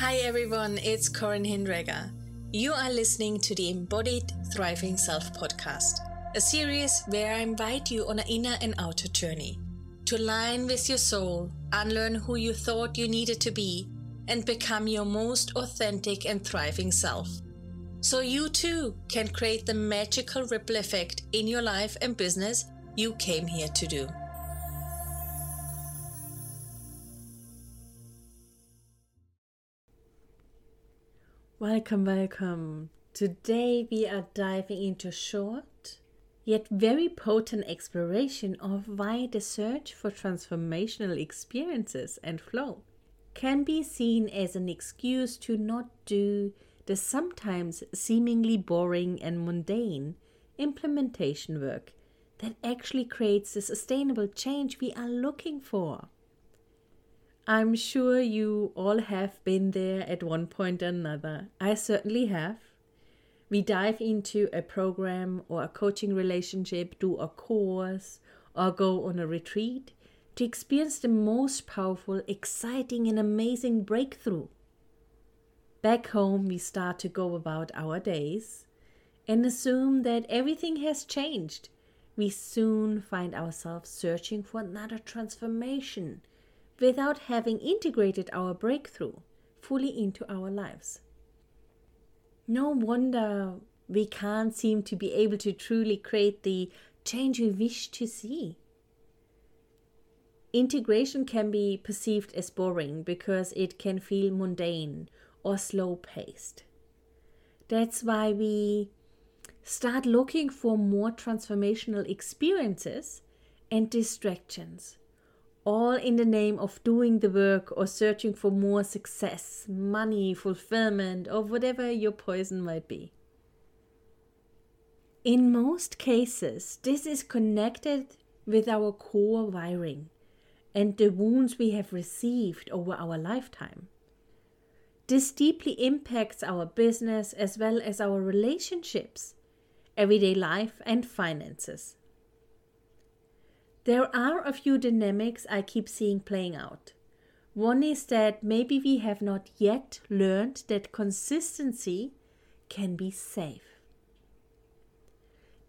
[0.00, 2.12] Hi everyone, it's Corin Hinderegger.
[2.52, 5.98] You are listening to the Embodied Thriving Self podcast,
[6.36, 9.58] a series where I invite you on an inner and outer journey
[10.04, 13.88] to align with your soul, unlearn who you thought you needed to be,
[14.28, 17.28] and become your most authentic and thriving self.
[18.00, 23.14] So you too can create the magical ripple effect in your life and business you
[23.14, 24.08] came here to do.
[31.60, 32.90] Welcome, welcome.
[33.12, 35.98] Today we are diving into short
[36.44, 42.82] yet very potent exploration of why the search for transformational experiences and flow
[43.34, 46.52] can be seen as an excuse to not do
[46.86, 50.14] the sometimes seemingly boring and mundane
[50.58, 51.92] implementation work
[52.38, 56.06] that actually creates the sustainable change we are looking for.
[57.50, 61.48] I'm sure you all have been there at one point or another.
[61.58, 62.58] I certainly have.
[63.48, 68.20] We dive into a program or a coaching relationship, do a course,
[68.54, 69.92] or go on a retreat
[70.36, 74.48] to experience the most powerful, exciting, and amazing breakthrough.
[75.80, 78.66] Back home, we start to go about our days
[79.26, 81.70] and assume that everything has changed.
[82.14, 86.20] We soon find ourselves searching for another transformation
[86.80, 89.12] without having integrated our breakthrough
[89.60, 91.00] fully into our lives.
[92.46, 93.56] No wonder
[93.88, 96.70] we can't seem to be able to truly create the
[97.04, 98.58] change we wish to see.
[100.52, 105.08] Integration can be perceived as boring because it can feel mundane
[105.42, 106.64] or slow paced.
[107.68, 108.90] That's why we
[109.62, 113.20] start looking for more transformational experiences
[113.70, 114.96] and distractions
[115.68, 121.28] all in the name of doing the work or searching for more success, money, fulfillment,
[121.30, 123.12] or whatever your poison might be.
[125.24, 128.16] In most cases, this is connected
[128.46, 130.08] with our core wiring
[130.74, 133.88] and the wounds we have received over our lifetime.
[135.06, 139.34] This deeply impacts our business as well as our relationships,
[139.98, 141.97] everyday life, and finances.
[143.88, 146.92] There are a few dynamics I keep seeing playing out.
[147.54, 152.12] One is that maybe we have not yet learned that consistency
[152.68, 153.78] can be safe.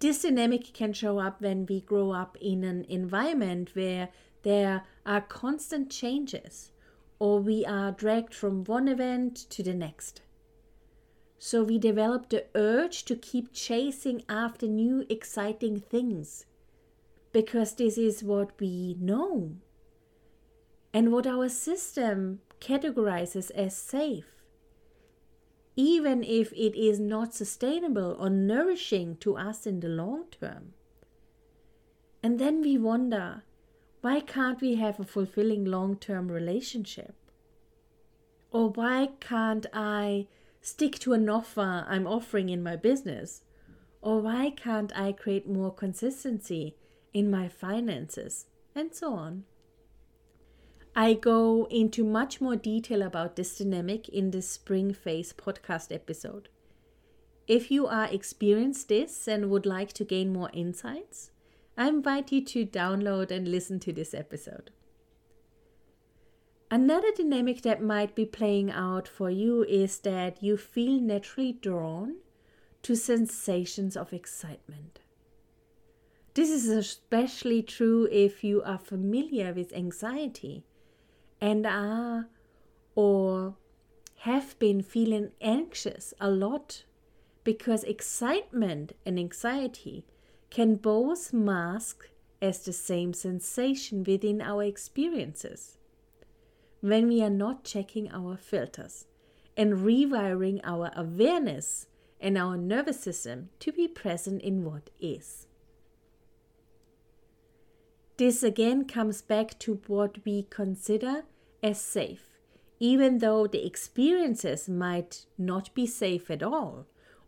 [0.00, 4.08] This dynamic can show up when we grow up in an environment where
[4.42, 6.72] there are constant changes
[7.20, 10.22] or we are dragged from one event to the next.
[11.38, 16.46] So we develop the urge to keep chasing after new exciting things
[17.38, 19.52] because this is what we know
[20.92, 24.42] and what our system categorizes as safe,
[25.76, 30.72] even if it is not sustainable or nourishing to us in the long term.
[32.24, 33.44] And then we wonder
[34.00, 37.14] why can't we have a fulfilling long term relationship?
[38.50, 40.26] Or why can't I
[40.60, 43.42] stick to an offer I'm offering in my business?
[44.02, 46.74] Or why can't I create more consistency
[47.12, 49.44] in my finances, and so on.
[50.94, 56.48] I go into much more detail about this dynamic in the Spring Phase podcast episode.
[57.46, 61.30] If you are experienced this and would like to gain more insights,
[61.76, 64.70] I invite you to download and listen to this episode.
[66.70, 72.16] Another dynamic that might be playing out for you is that you feel naturally drawn
[72.82, 74.98] to sensations of excitement.
[76.38, 80.62] This is especially true if you are familiar with anxiety
[81.40, 82.28] and are
[82.94, 83.56] or
[84.18, 86.84] have been feeling anxious a lot
[87.42, 90.06] because excitement and anxiety
[90.48, 92.08] can both mask
[92.40, 95.76] as the same sensation within our experiences
[96.80, 99.06] when we are not checking our filters
[99.56, 101.88] and rewiring our awareness
[102.20, 105.47] and our nervous system to be present in what is.
[108.18, 111.22] This again comes back to what we consider
[111.62, 112.36] as safe,
[112.80, 116.86] even though the experiences might not be safe at all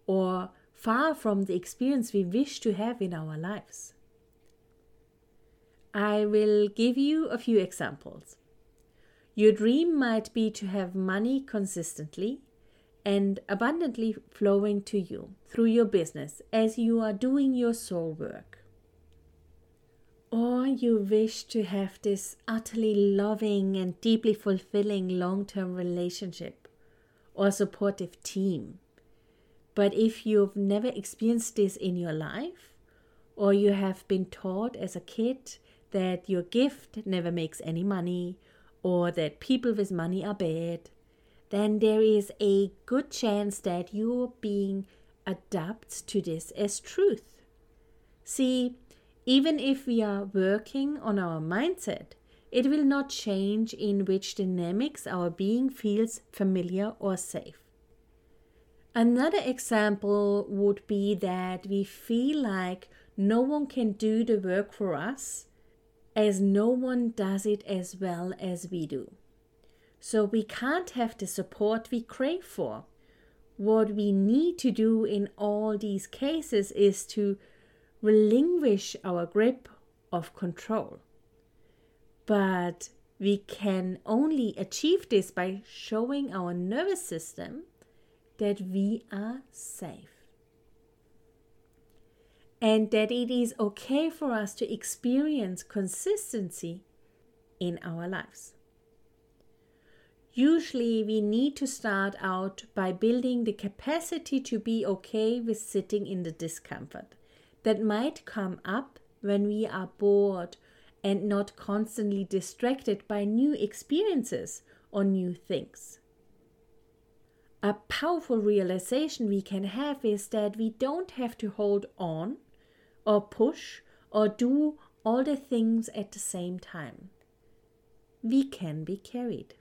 [0.08, 3.94] or far from the experience we wish to have in our lives.
[5.94, 8.34] I will give you a few examples.
[9.36, 12.40] Your dream might be to have money consistently
[13.04, 18.59] and abundantly flowing to you through your business as you are doing your soul work
[20.30, 26.68] or you wish to have this utterly loving and deeply fulfilling long term relationship
[27.34, 28.78] or supportive team.
[29.74, 32.74] But if you've never experienced this in your life,
[33.34, 35.56] or you have been taught as a kid
[35.92, 38.38] that your gift never makes any money,
[38.82, 40.90] or that people with money are bad,
[41.50, 44.86] then there is a good chance that you're being
[45.26, 47.40] adapted to this as truth.
[48.24, 48.76] See,
[49.30, 52.14] even if we are working on our mindset,
[52.50, 57.60] it will not change in which dynamics our being feels familiar or safe.
[58.92, 64.96] Another example would be that we feel like no one can do the work for
[64.96, 65.46] us
[66.16, 69.12] as no one does it as well as we do.
[70.00, 72.86] So we can't have the support we crave for.
[73.56, 77.38] What we need to do in all these cases is to
[78.02, 79.68] relinquish our grip
[80.12, 81.00] of control.
[82.26, 82.88] But
[83.18, 87.64] we can only achieve this by showing our nervous system
[88.38, 90.24] that we are safe.
[92.62, 96.84] And that it is okay for us to experience consistency
[97.58, 98.52] in our lives.
[100.32, 106.06] Usually, we need to start out by building the capacity to be okay with sitting
[106.06, 107.14] in the discomfort
[107.62, 110.56] that might come up when we are bored
[111.02, 115.98] and not constantly distracted by new experiences or new things.
[117.62, 122.38] A powerful realization we can have is that we don't have to hold on
[123.04, 123.80] or push
[124.10, 127.10] or do all the things at the same time.
[128.22, 129.54] We can be carried.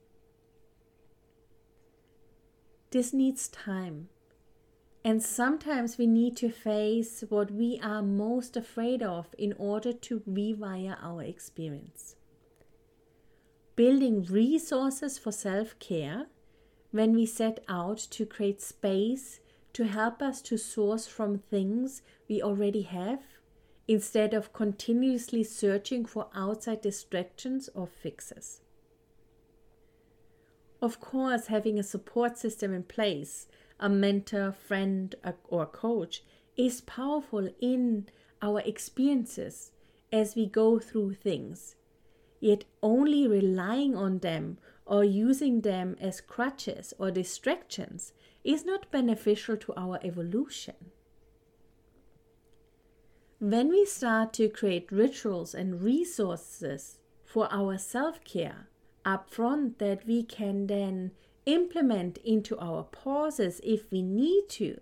[2.92, 4.10] This needs time
[5.04, 10.19] and sometimes we need to face what we are most afraid of in order to
[10.22, 12.16] rewire our experience.
[13.75, 16.28] Building resources for self care
[16.92, 19.40] when we set out to create space
[19.72, 23.22] to help us to source from things we already have
[23.88, 28.62] instead of continuously searching for outside distractions or fixes.
[30.81, 33.48] Of course, having a support system in place
[33.80, 35.16] a mentor, friend,
[35.48, 36.24] or coach
[36.58, 38.08] is powerful in
[38.42, 39.72] our experiences
[40.12, 41.76] as we go through things.
[42.40, 49.58] Yet only relying on them or using them as crutches or distractions is not beneficial
[49.58, 50.76] to our evolution.
[53.40, 58.68] When we start to create rituals and resources for our self care
[59.06, 61.12] upfront that we can then
[61.54, 64.80] implement into our pauses if we need to,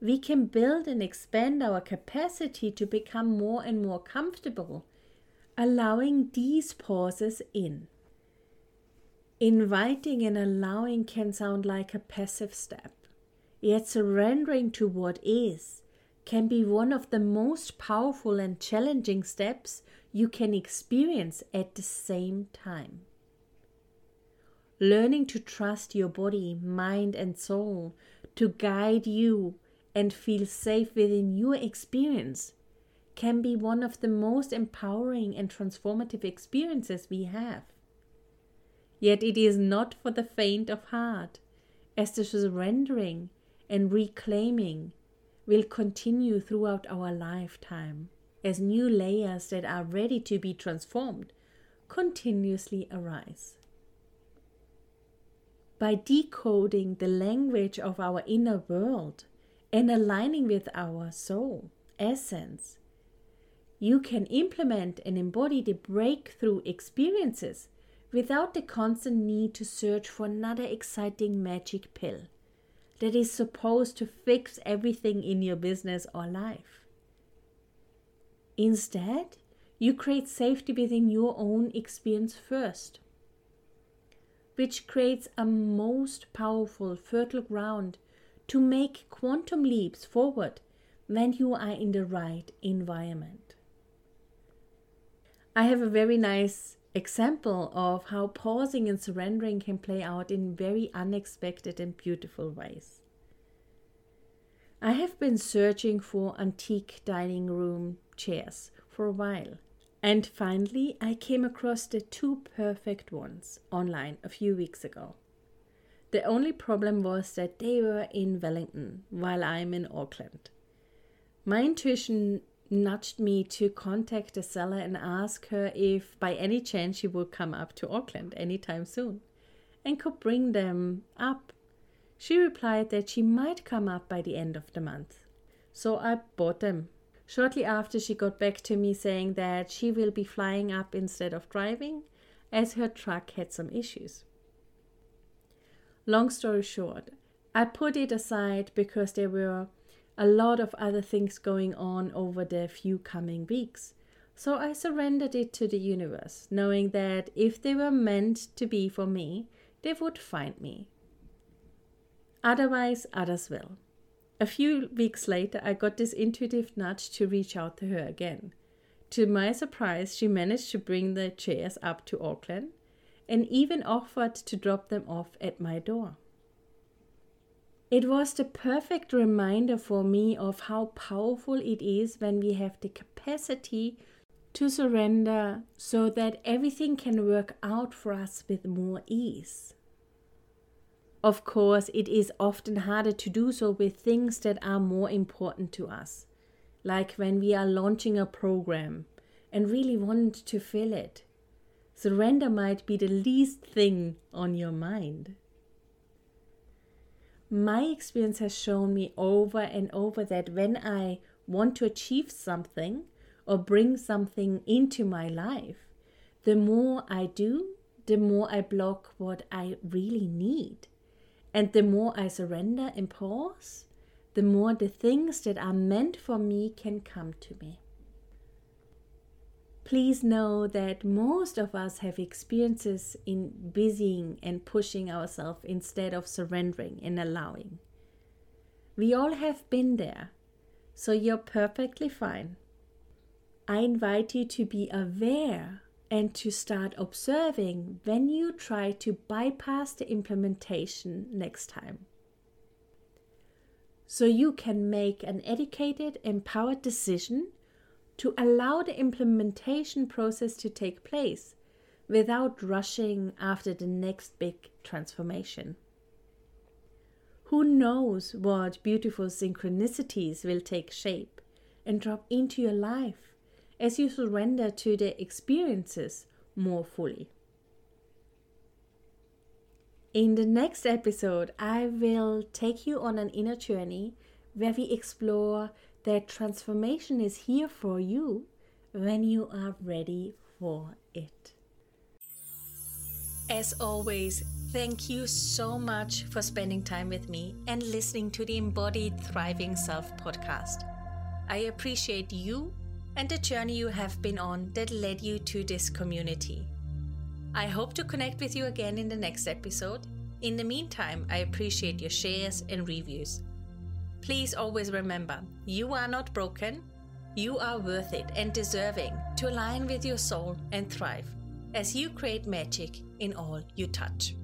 [0.00, 4.86] we can build and expand our capacity to become more and more comfortable,
[5.58, 7.86] allowing these pauses in.
[9.40, 12.92] Inviting and allowing can sound like a passive step,
[13.60, 15.82] yet surrendering to what is
[16.24, 19.82] can be one of the most powerful and challenging steps
[20.12, 23.00] you can experience at the same time.
[24.82, 27.94] Learning to trust your body, mind, and soul
[28.34, 29.56] to guide you
[29.94, 32.54] and feel safe within your experience
[33.14, 37.64] can be one of the most empowering and transformative experiences we have.
[38.98, 41.40] Yet it is not for the faint of heart,
[41.98, 43.28] as the surrendering
[43.68, 44.92] and reclaiming
[45.44, 48.08] will continue throughout our lifetime
[48.42, 51.32] as new layers that are ready to be transformed
[51.88, 53.56] continuously arise
[55.80, 59.24] by decoding the language of our inner world
[59.72, 62.76] and aligning with our soul essence,
[63.78, 67.68] you can implement and embody the breakthrough experiences
[68.12, 72.20] without the constant need to search for another exciting magic pill
[72.98, 76.84] that is supposed to fix everything in your business or life.
[78.58, 79.38] Instead,
[79.78, 83.00] you create safety within your own experience first
[84.60, 87.96] which creates a most powerful fertile ground
[88.46, 90.60] to make quantum leaps forward
[91.06, 93.54] when you are in the right environment.
[95.56, 100.54] I have a very nice example of how pausing and surrendering can play out in
[100.54, 103.00] very unexpected and beautiful ways.
[104.82, 109.56] I have been searching for antique dining room chairs for a while
[110.02, 115.14] and finally, I came across the two perfect ones online a few weeks ago.
[116.10, 120.50] The only problem was that they were in Wellington while I'm in Auckland.
[121.44, 126.98] My intuition nudged me to contact the seller and ask her if by any chance
[126.98, 129.20] she would come up to Auckland anytime soon
[129.84, 131.52] and could bring them up
[132.18, 135.20] She replied that she might come up by the end of the month.
[135.72, 136.90] So I bought them.
[137.30, 141.32] Shortly after, she got back to me saying that she will be flying up instead
[141.32, 142.02] of driving
[142.50, 144.24] as her truck had some issues.
[146.06, 147.10] Long story short,
[147.54, 149.68] I put it aside because there were
[150.18, 153.94] a lot of other things going on over the few coming weeks.
[154.34, 158.88] So I surrendered it to the universe, knowing that if they were meant to be
[158.88, 159.46] for me,
[159.82, 160.88] they would find me.
[162.42, 163.76] Otherwise, others will.
[164.40, 168.54] A few weeks later, I got this intuitive nudge to reach out to her again.
[169.10, 172.70] To my surprise, she managed to bring the chairs up to Auckland
[173.28, 176.16] and even offered to drop them off at my door.
[177.90, 182.80] It was the perfect reminder for me of how powerful it is when we have
[182.80, 183.98] the capacity
[184.54, 189.74] to surrender so that everything can work out for us with more ease.
[191.22, 195.70] Of course, it is often harder to do so with things that are more important
[195.72, 196.26] to us,
[196.82, 199.04] like when we are launching a program
[199.52, 201.24] and really want to fill it.
[201.94, 205.34] Surrender might be the least thing on your mind.
[207.50, 213.02] My experience has shown me over and over that when I want to achieve something
[213.44, 215.88] or bring something into my life,
[216.44, 217.74] the more I do,
[218.06, 220.88] the more I block what I really need.
[221.52, 223.86] And the more I surrender and pause,
[224.34, 227.80] the more the things that are meant for me can come to me.
[229.84, 236.28] Please know that most of us have experiences in busying and pushing ourselves instead of
[236.28, 237.80] surrendering and allowing.
[238.96, 240.30] We all have been there,
[240.94, 242.56] so you're perfectly fine.
[243.66, 249.92] I invite you to be aware and to start observing when you try to bypass
[249.92, 252.06] the implementation next time.
[254.06, 257.52] So you can make an educated, empowered decision
[258.16, 261.54] to allow the implementation process to take place
[262.08, 265.76] without rushing after the next big transformation.
[267.44, 271.40] Who knows what beautiful synchronicities will take shape
[271.86, 273.29] and drop into your life
[273.80, 277.30] as you surrender to the experiences more fully.
[280.12, 284.14] In the next episode, I will take you on an inner journey
[284.54, 285.70] where we explore
[286.04, 288.46] that transformation is here for you
[288.92, 291.54] when you are ready for it.
[293.48, 298.56] As always, thank you so much for spending time with me and listening to the
[298.56, 300.84] Embodied Thriving Self podcast.
[301.48, 302.72] I appreciate you
[303.20, 306.66] and the journey you have been on that led you to this community.
[307.54, 310.06] I hope to connect with you again in the next episode.
[310.40, 313.42] In the meantime, I appreciate your shares and reviews.
[314.22, 316.82] Please always remember you are not broken,
[317.36, 321.28] you are worth it and deserving to align with your soul and thrive
[321.74, 324.34] as you create magic in all you touch.